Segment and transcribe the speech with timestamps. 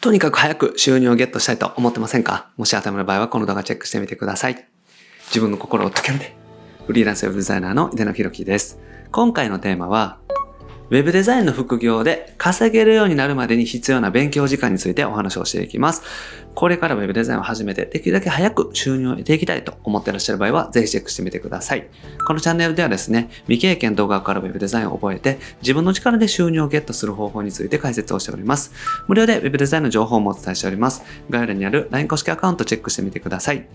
[0.00, 2.50] とにかく早く収入をゲットしたいと思ってませんか？
[2.56, 4.68] もし頭の場合はこの動画チェックしてみてください。
[5.26, 6.36] 自分の心を解けるで。
[6.86, 8.78] フリーランスウェブデザイナーの井出野博樹です。
[9.10, 10.20] 今回のテーマは、
[10.90, 16.02] ウェブデザインの副業で稼げるようになるまでに必要な勉強時間についてお話をしていきます。
[16.54, 21.86] これからウェブデザインを始めてできるだけ早く収入を得ていきたいと思っていらっしゃる場合はぜひチェックしてみてください。
[22.26, 28.72] このチャンネルではですね、未経験動画からウェブデザインを覚えて自分の力で収入をゲットする方法について解説をしております。
[29.08, 31.02] 無料でウェブデザインの情報もお伝えしております。
[31.28, 33.66] 概要欄にある LINE 公式アカウントチェックしてみてください。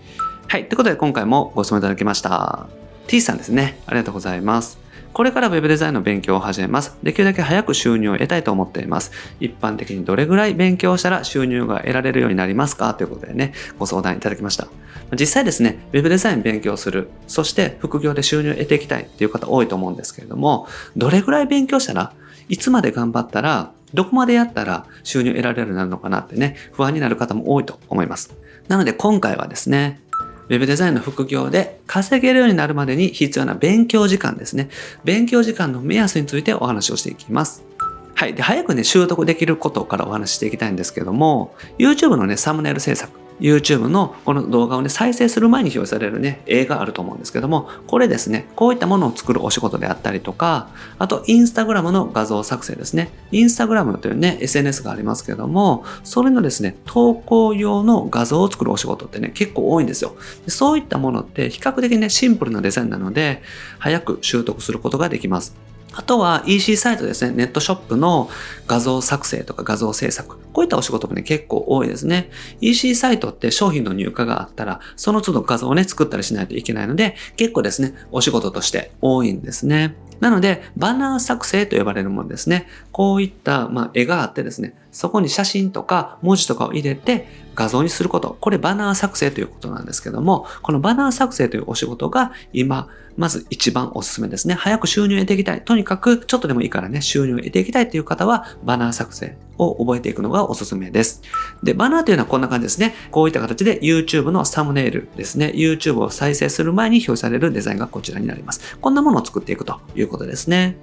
[0.48, 0.66] はい。
[0.66, 2.66] ということで今回もご質問いただきました。
[3.06, 3.78] T さんですね。
[3.86, 4.83] ありがとうございます。
[5.14, 6.98] これから Web デザインの勉強を始めます。
[7.04, 9.12] できるだけ早く収入を得たいと思っています。
[9.38, 12.94] 一般的にどれぐらい勉強したら収入が得られるようになりますか？
[12.94, 14.66] ということでね、ご相談いただきました。
[15.12, 22.12] 実際ですね、Web デザイン勉強する、そして副業で収入を得ていきたいっていう方多いと思うんですけれども、どれぐらい勉強したら、
[22.48, 28.34] いつまで頑張ったら、どこまでやったら収入得られるようになるのかなってね、不安になる方も多いと思います。
[28.66, 30.00] なので今回はですね、
[30.48, 34.68] ウェブデザインの副業で稼げるようになるまでに必要な勉強時間ですね。
[35.04, 37.64] 勉強時間の目安についてお話をしていきます。
[38.14, 38.34] はい。
[38.34, 43.23] で、早くね、習得できることからお話ししていきたいんですけども、YouTube のね、サムネイル制作。
[43.40, 50.68] YouTube のこの動画をね、再生する前に表示されるね、映画あると思うんですけども、これですね、こういったものを作るお仕事であったりとか、
[50.98, 53.10] あと、インスタグラムの画像作成ですね。
[53.32, 60.16] インスタグラムというね、SNS がありますけども、それのですね、投稿用の画像を作るお仕事ってね、結構多いんですよ。
[60.46, 63.42] そういったものって比較的ね、シンプルなデザインなので、
[63.78, 65.56] 早く習得することができます。
[65.96, 68.28] あとは EC サイトですね、ネットショップの
[68.66, 70.38] 画像作成とか画像制作。
[70.52, 72.30] こういったお仕事もね、結構多いですね。
[72.60, 79.94] EC サイトって商品の入荷があったら、その都度画像をね、作ったりしないといけないので、結構ですね、お仕事として多いんですね。
[80.20, 82.66] なので、バナー作成と呼ばれるものですね。
[82.92, 88.36] こういった、まあ、絵があってですね、そこに写真とか文字とかを入れて画像にすること。
[88.40, 94.54] これバナー作成ということなんですけども、このバナー作成というお仕事が今、まず一番おすすめですね。
[94.54, 95.62] 早く収入を得ていきたい。
[95.64, 101.22] とにかくちょっとでもいいからね、収入を得ていきたいという方は、バナー作成を覚えていくのがおすすめです。
[101.62, 102.94] で、バナーというのはこんな感じですね。
[103.10, 105.52] こういった形で YouTube のサムネイルですね。
[105.54, 108.76] YouTube を再生する前に表示されるデザインがこちらになります。
[108.80, 110.76] こんなものを作っていくということですね。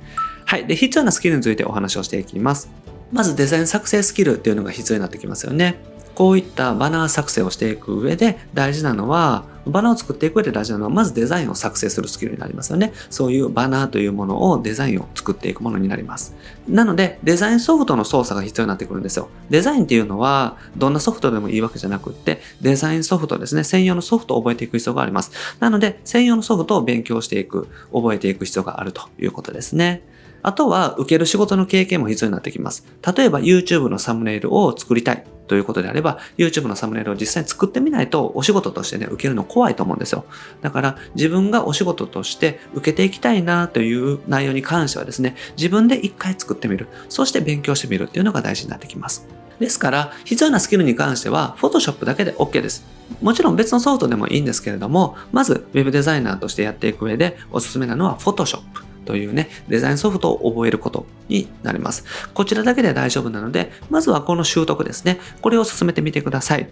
[0.45, 0.65] はい。
[0.65, 2.69] で、必要なスキルについてお話をしていきます。
[3.11, 5.91] まずデザイン作成スキルっていうのが必要になってきますよね。
[6.15, 12.93] こういったバナー作成をしていく上で大事なのは、バナーを作っていく上で大事なのは、まずデザインを作成するスキルになりますよね。
[13.09, 16.35] そういうバナーというものをデザインを作っていくものになります。
[16.67, 19.29] なので、デザインソフトの操作が必要になってくるんですよ。
[19.49, 25.31] デザインっていうのは、どんなソフトでもいいわけじゃなくって、デザインソフトですね、専用のソフトを覚えていく必要があります。
[25.59, 30.03] なので、専用のソフトを勉強していく、覚えていく必要があるということですね。
[30.43, 32.85] あとは、受ける仕事の経験も必要になってきます。
[33.15, 40.25] 例えば、YouTube のサムネイルを作りたいということであれば、YouTube のサムネイルを実際に作ってみないと、お仕事としてね、受けるの怖いと思うんですよ。
[40.61, 46.87] だから、自分がお仕事として受けていきたいなという内容に関してはですね、自分で一回作ってみる。
[47.09, 49.27] そして勉強してみるっていうのが大事になってきます。
[49.59, 52.83] ですから、必要なスキルに関しては、Photoshop だけで OK です。
[53.21, 58.90] もちろん別のソフトでもいいんですけれども、まず Web デザイナーとしてやっていく上でおすすめなのは Photoshop。
[59.05, 62.05] というね、デザインソフトを覚えることになります。
[62.33, 65.19] こちらだけで大丈夫なので、まずはこの習得ですね。
[65.41, 66.69] これを進めてみてください。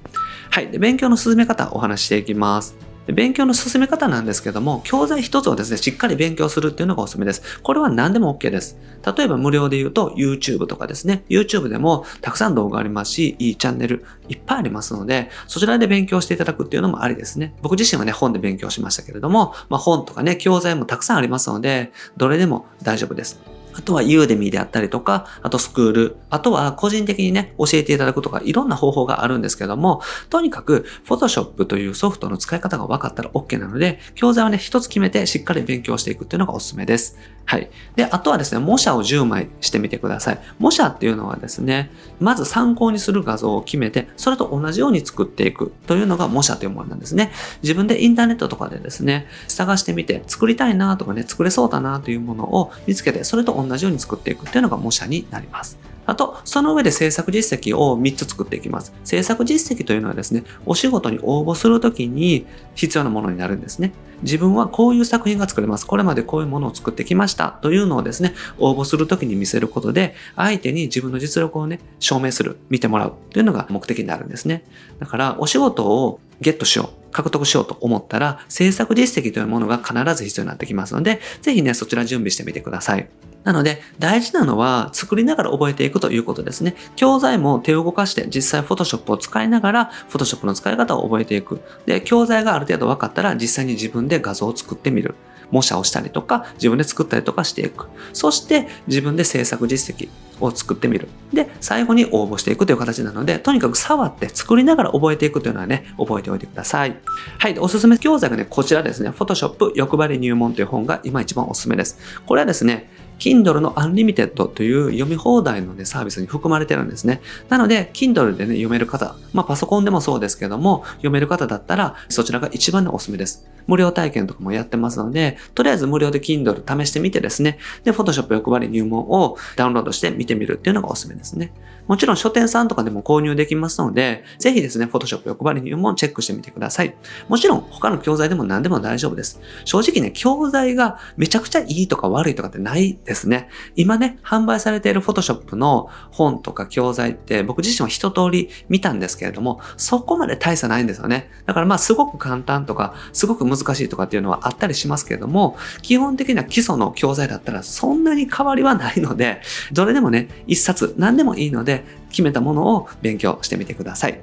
[0.50, 0.68] はい。
[0.70, 2.89] で勉強の進め方お話ししていきます。
[3.14, 7.42] 勉強の進め方なんですけども、教材一つをですね、しっかり勉強するっていうのがおすすめです。
[7.62, 8.78] これは何でも OK です。
[9.18, 17.56] 例えば無料で言うと YouTube とかですね、YouTube でもたくさん動画ありますし、いいチャンネルいっぱいありますので、そちらで勉強していただくっていうのもありですね。
[17.62, 23.59] 僕自身はね、本で勉強しましたけれども、まあ、本とかね、教材もたくさんありますので、どれでも大丈夫です。
[23.80, 37.18] あとはユーデミーであったりとか、あとスクール、あとは個人的にね、教えていただくとか、いろんな方法があるんですけども、とにかく、Photoshop というソフトの使い方が分かったら OK なので、教材はね、一つ決めてしっかり勉強していくっていうのがおすすめです。
[37.46, 37.70] はい。
[37.96, 40.40] で、あとはですね、模写を10枚してみてください。
[40.60, 47.32] 模写っていうのはですね、まず参考にする画像を決めて、それと同じように作っていくというのが模写というものなんですね。
[47.64, 55.78] 自分でインターネットとかでですね、探してみて、作りたいなとかね、作れそうだなというものを見つけて、それと同同じように作っていくっていうのが模写になります。
[56.10, 58.94] あと、その上で制作実績を3つ作っていきます。
[59.04, 63.94] 制作実績というのはですね、お仕事に応募するときに必要なものになるんですね。
[64.24, 65.86] 自分はこういう作品が作れます。
[65.86, 74.64] これまでこういうものを作ってきましたというのをですね、応募するときに見せることで、相手に自分の実力をね、証明する、見てもらうというのが目的になるんですね。
[75.00, 77.00] だから、お仕事をゲットしよう。
[77.12, 83.10] 獲得しようと思ったら、制作実績というものが必ず必要になってきますので、ぜひね、そちら準備してみてください。
[83.44, 86.76] なので、大事なのは作りながら覚えていくということですね。
[86.96, 91.62] 教材も手を動かして実際 Photoshop を使いながら Photoshop の使い方を覚えていく。
[91.86, 95.16] で、教材がある程度分かったら実際に自分で画像を作ってみる。
[95.52, 97.88] 模写をしたりとか、自分で作ったりとかしていく。
[98.14, 100.10] そして自分で制作実績
[100.40, 101.08] を作ってみる。
[101.34, 106.96] で、最後に応募していくという形なので、とにかく触って作りながら覚えていくというのはね、覚えておいてください。
[107.38, 107.58] はい。
[107.60, 109.10] おすすめ教材がね、こちらですね。
[109.10, 111.98] Photoshop 欲張り入門という本が今一番おすすめです。
[112.26, 112.90] これはですね、
[113.20, 117.22] Kindle の Unlimited という読み放題の、ね、サービスに含まれてるんですね。
[117.50, 123.48] なので、Kindle でね、読める方、まあパソコンでもそうですけども、読める方だったら、そちらが一番のおすすめです。
[123.68, 131.54] 無料体験とかもやってますので、とりあえず無料で Kindle 試してみてですね、で、Photoshop 欲張り入門をダウンロードして見てみるっていうのがおすすめですね。
[131.90, 136.96] もちろん書店さんとかでも購入できますので、ぜひですね、Photoshop 欲張り入門チェックしてみてください。
[137.28, 139.42] もちろん他の教材でも何でも大丈夫です。
[139.66, 143.50] 正直ね、教材がめちゃくちゃいいとか悪いとかってないですね。
[143.76, 151.32] 今ね、販売されている Photoshop の本とか教材って僕自身は一通り見たんですけれども、そこまで大差ないんですよね。
[151.48, 159.42] だからまあすごく簡単とか、すごく難しいとかっていうのはあったりしますけれども、基本的には基礎の教材だったらそんなに変わりはないので、
[159.72, 161.79] どれでもね、一冊何でもいいので、
[162.10, 164.22] 決めたものを勉強してみてください。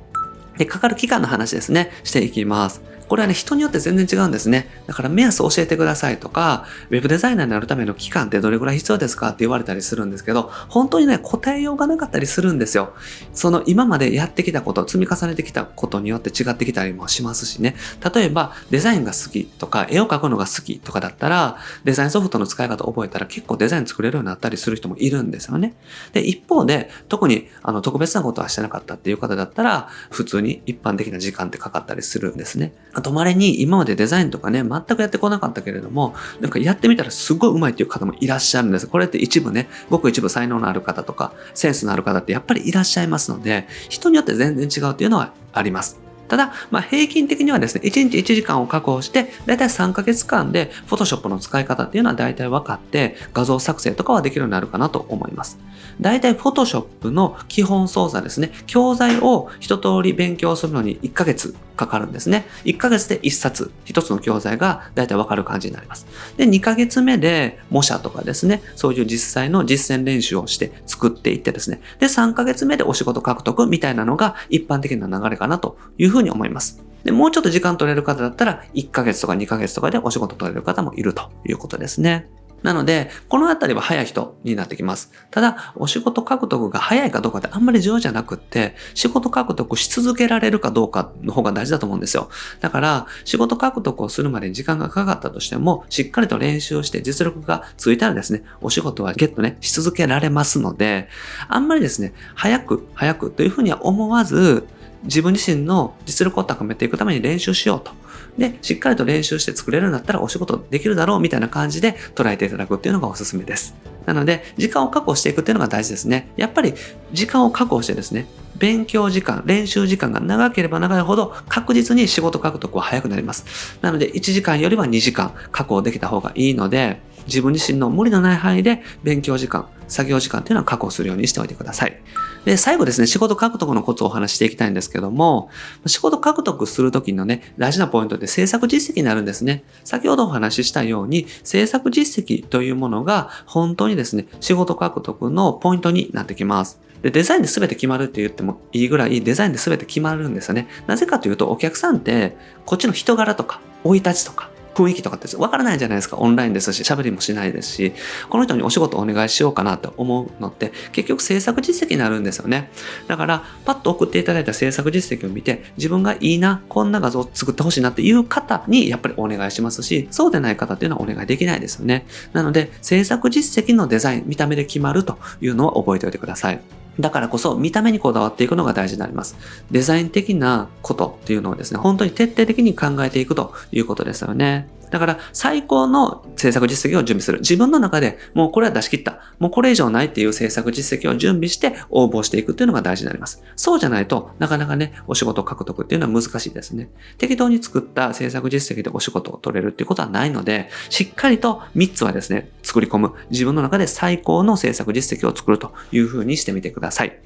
[0.59, 2.83] で、かかる期間の話ですね、していきます。
[3.09, 4.69] これはね、人によって全然違うんですね。
[4.87, 12.95] だから目安教えてくださいとか、ウェブデザイナーになるための期間ってどれぐらい必要ですかって言われたりするんですけど、本当にね、答えようがなかったりするんですよ。
[13.33, 17.77] その今までやってきたこと、積み重ねてきたことによって違ってきたりもしますしね。
[18.15, 25.75] 例えば、デザインが好きとか、絵を描くのが好きとかだったら、デザインソフトの使い方を覚えたら結構デザイン作れるようになったりする人もいるんですよね。
[26.13, 32.73] で、一方で、特にあの特別なことはしてなかったっていう方だったら、普通に一般的な時間ってかかったりするんですね。
[32.97, 38.87] あと、稀に今までデザインとかね、全くやってこなかったけれども、なんかやってみたらすごい上手いっていう方もいらっしゃるんです。
[38.87, 46.01] これって一部ね、ごく一部才能のある方とか、センスのある方ってやっぱりいらっしゃいますので、人によって全然違うっていうのはあります。
[46.29, 55.59] ただ、まあ、平均的にはですね、1日1時間を確保して、だいたい3ヶ月間で Photoshop の使い方っていうのはだいたい分かって、画像作成とかはできるようになるかなと思います。
[56.01, 62.47] だいたい Photoshop の基本操作ですね、教材を一通り勉強するのに1ヶ月かかるんですね。
[62.65, 66.07] 1ヶ月で1冊、1つの教材がだいたい分かる感じになります。
[66.37, 76.83] で、2ヶ月目で模写とかですね、そういう実際の実践練習をして作っていってですね、で、3ヶ月目でお仕事獲得みたいなのが一般的な流れかなというふうに思います。
[77.05, 82.29] で、もうちょっと時間取れる方だったら、1ヶ月とか2ヶ月とかでお仕事取れる方もいるということですね。
[82.63, 85.13] なので、このあたりは早い人になってきます。
[85.31, 92.29] ただ、お仕事獲得が早いかどうかってあんまり重要じゃなくって、仕事獲得し続けられるかどうかの方が大事だと思うんですよ。
[92.61, 101.09] だから、仕事獲得をするまでに時間がかかったとしても、しっかりと練習をして実力がついたらですね、お仕事はゲットね、し続けられますので、
[101.49, 104.67] あんまりですね、早く、早くというふうには思わず、
[105.05, 107.93] 自分自身の実力を高めていくために練習しようと。
[108.39, 113.75] で、しっかりと練習して作れるんだったらお仕事できるだろうみたいな感じで捉えていただくっていうのがおすすめです。
[114.07, 116.33] なので、時間を確保していくっていうのが大事ですね。
[116.37, 116.75] やっぱり
[117.13, 118.27] 時間を確保してですね、
[118.59, 123.79] 勉強時間、練習時間が長ければ長いほど確実に仕事獲得は早くなります。
[123.83, 132.01] なので、1時間よりは2時間確保できた方がいいので、自分自身の無理のない範囲で勉強時間、作業時間っていうのは確保するようにしておいてください。
[132.47, 135.51] で、最後ですね、仕事獲得のコツをお話していきたいんですけども、
[135.85, 139.65] 仕事獲得するときのね、大事なポイントで制作実績になるんですね。
[139.83, 146.79] 先ほどお話ししたように、制作実績というものが本当にですね、仕事獲得のポイントになってきます。
[147.03, 150.69] で、デザインで全て決まるって言ってもいいぐらいデザインで全て決まるんですよね。
[150.87, 156.19] なぜかというと、お客さんって、こっちの人柄とか、生い立ちとか、雰囲気とかってわからないじゃないですか。
[156.19, 157.95] オンラインですし、喋りもしないですし、
[158.29, 162.71] この人にお仕事お願いしようかなって思うのって、結局制作実績になるんですよね。
[163.09, 172.07] だから、パッと送っていただいた制作実績を見て、自分がいいな、こんな画像を作ってほしいなっていう方にやっぱりお願いしますし、そうでない方っていうのはお願いできないですよね。
[172.35, 176.61] なので、制作実績のデザイン、見た目で決まるというのは覚えておいてください。
[176.99, 179.37] だからこそ見た目にこだわっていくのが大事になります。
[179.71, 184.69] デザイン的なことっていうのをですね、本当に徹底的に考えていくということですよね。
[184.91, 187.41] だから最高の制作実績を準備する。
[187.41, 189.21] 自分の中でもうこれは出し切った。
[189.39, 193.43] もうこれ以上ないっていう制作実績を準備して応募していくっていうのが大事になります。
[193.57, 196.89] そうじゃないとなかなかね、お仕事獲得っていうのは難しいですね。
[197.19, 203.15] 適当に作った制作実績でお仕事を取れるっていうことはないので、しっかりと3つはですね、作り込む。
[203.31, 207.19] 自分の中で最高の制作実績を作るというふうにしてみてください。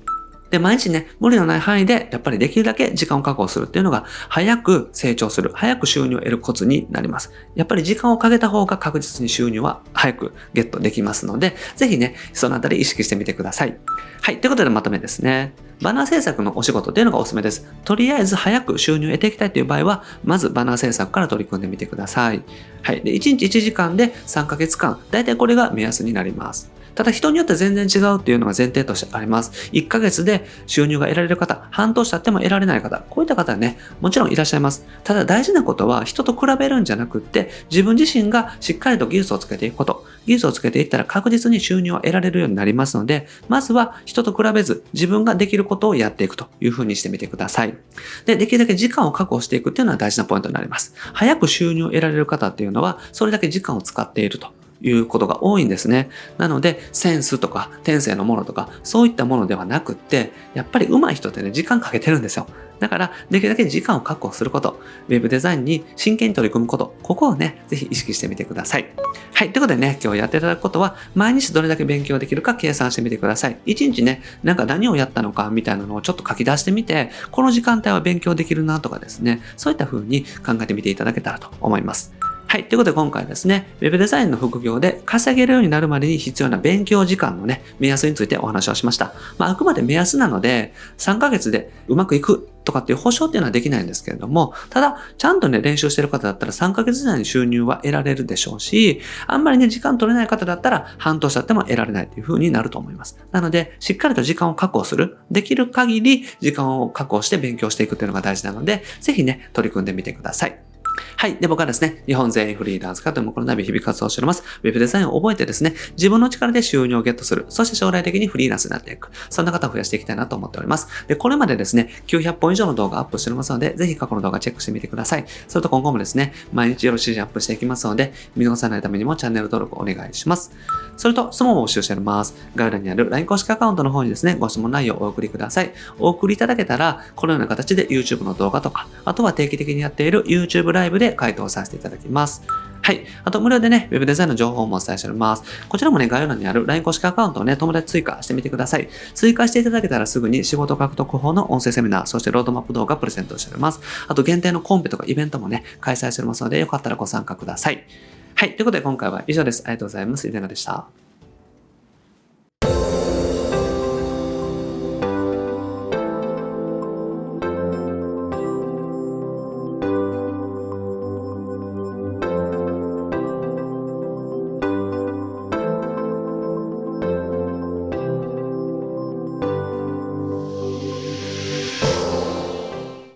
[0.50, 7.32] で、毎日ね、無理のない範囲で、やっぱりできるだけ時間を確保するっていうのが、早く成長する、早く収入を得るコツになります。
[7.54, 13.78] やっぱり時間をかけた方が確実に収入は早くゲットできますので、ぜひね、そのあたり意識してみてください。
[14.22, 14.40] はい。
[14.40, 15.54] ということでまとめですね。
[15.80, 17.66] バナー制作のお仕事っていうのがおすすめです。
[17.84, 22.42] とりあえず早く収入を得ていきたいという場合は、まずバナー制作から取り組んでみてください。
[22.82, 23.00] はい。
[23.02, 26.79] で、1日1時間で3ヶ月間、だいたいこれが目安になります。
[27.00, 29.70] ただ人によって全然違うっていうのが前提としてあります。
[29.72, 34.84] 1ヶ月で収入が得られる方、半年経っても得られない方、こういった方はね、もちろんいらっしゃいます。
[35.02, 40.04] ただ大事なことは人と比べるんじゃなくって、自分自身がしっかりと技術をつけていくこと。
[40.26, 47.74] 技術をつけていったら確実に収入を得られるようになりますので、まずは人と比べず自分ができることをやっていくというふうにしてみてください。
[48.26, 50.92] で、できるだけ時間を確保していくっていうのは大事なポイントになります。
[51.14, 56.10] 早く収入を得られる方っていうのは、それだけ時間を使っているということが多いんですね。
[56.38, 62.46] なので、センスとか天性のものとか、そういったものではなくって、やっぱり上手い人ってね、時間かけてるんですよ。
[62.80, 68.86] だから、できるだけ時間を確保すること、ウェブデザインに真剣に取り組むこと、ここをね、ぜひ意識してみてください。
[69.34, 69.52] はい。
[69.52, 73.58] ということでね、今日やっていただくことは、毎日どれだけ勉強できるか計算してみてください。
[73.66, 82.14] 1日ね、なんか何をやったのかみたいなのをちょっと書き出してみて、この時間帯は勉強できるなとかですね、そういった風に考えてみていただけたらと思います。
[82.50, 82.64] はい。
[82.64, 89.14] ということで今回ですね、Web デザインの副業で稼げるようになるまでに必要な勉強時間のね、目安についてお話をしました。
[89.38, 103.16] まあ、あくまで目安なので、3ヶ月でうまくいくとかっていう保証っていうのはできないんですけれども、ただ、ちゃんとね、練習してる方だったら3ヶ月以内に収入は得られるでしょうし、あんまりね、時間取れない方だったら半年経っても得られないという風になると思います。
[103.30, 105.18] なので、しっかりと時間を確保する。
[105.30, 110.69] できる限り時間を確保して勉強していくというのが大事なので、ぜひね、取り組んでみてください。
[111.16, 111.36] はい。
[111.36, 114.42] で、僕はですね、日本全員フリーランス化というもこのナビ日々活動しております。
[114.62, 117.46] ウェブデザインを覚えてですね、自分の力で収入をゲットする。
[117.48, 119.10] そして将来的にフリーランスになっていく。
[119.28, 120.88] そんな方を増やしていきたいなと思っております。
[121.08, 125.24] で、これまでですね、900本以上の動画アップしておりますので、ぜひ過去の動画チェックしてみてください。
[125.48, 130.52] それと今後もですね、毎日よろしいアップしていきますので、見逃さないためにもチャンネル登録お願いします。
[130.96, 132.34] それと、質問を募集しております。
[132.54, 135.72] 概要欄にある LINE 公式アカウントの方にですね、ご質問内容をお送りください。
[135.98, 142.42] お送りいただけたら、このような形で YouTube の動画とか、あとは定期的にやっている YouTube ライブで回答させていただきます。
[142.82, 143.04] はい。
[143.24, 145.44] あと、無料でね、Web デザインの情報もお伝えしております。
[145.68, 148.88] こちらもね、概要欄にある LINE 公式アカウントをね、友達追加してみてください。
[149.14, 153.80] 追加していただけたらすぐに仕事獲得法の音声セミナー、そしてロードマップ動画プレゼントしております。
[154.08, 157.84] あと、限定のコンペとかイベントもね、開催しておりますので、よかったらご参加ください。
[158.34, 158.56] はい。
[158.56, 159.62] ということで、今回は以上です。
[159.66, 160.26] ありがとうございます。
[160.26, 161.09] いかがでした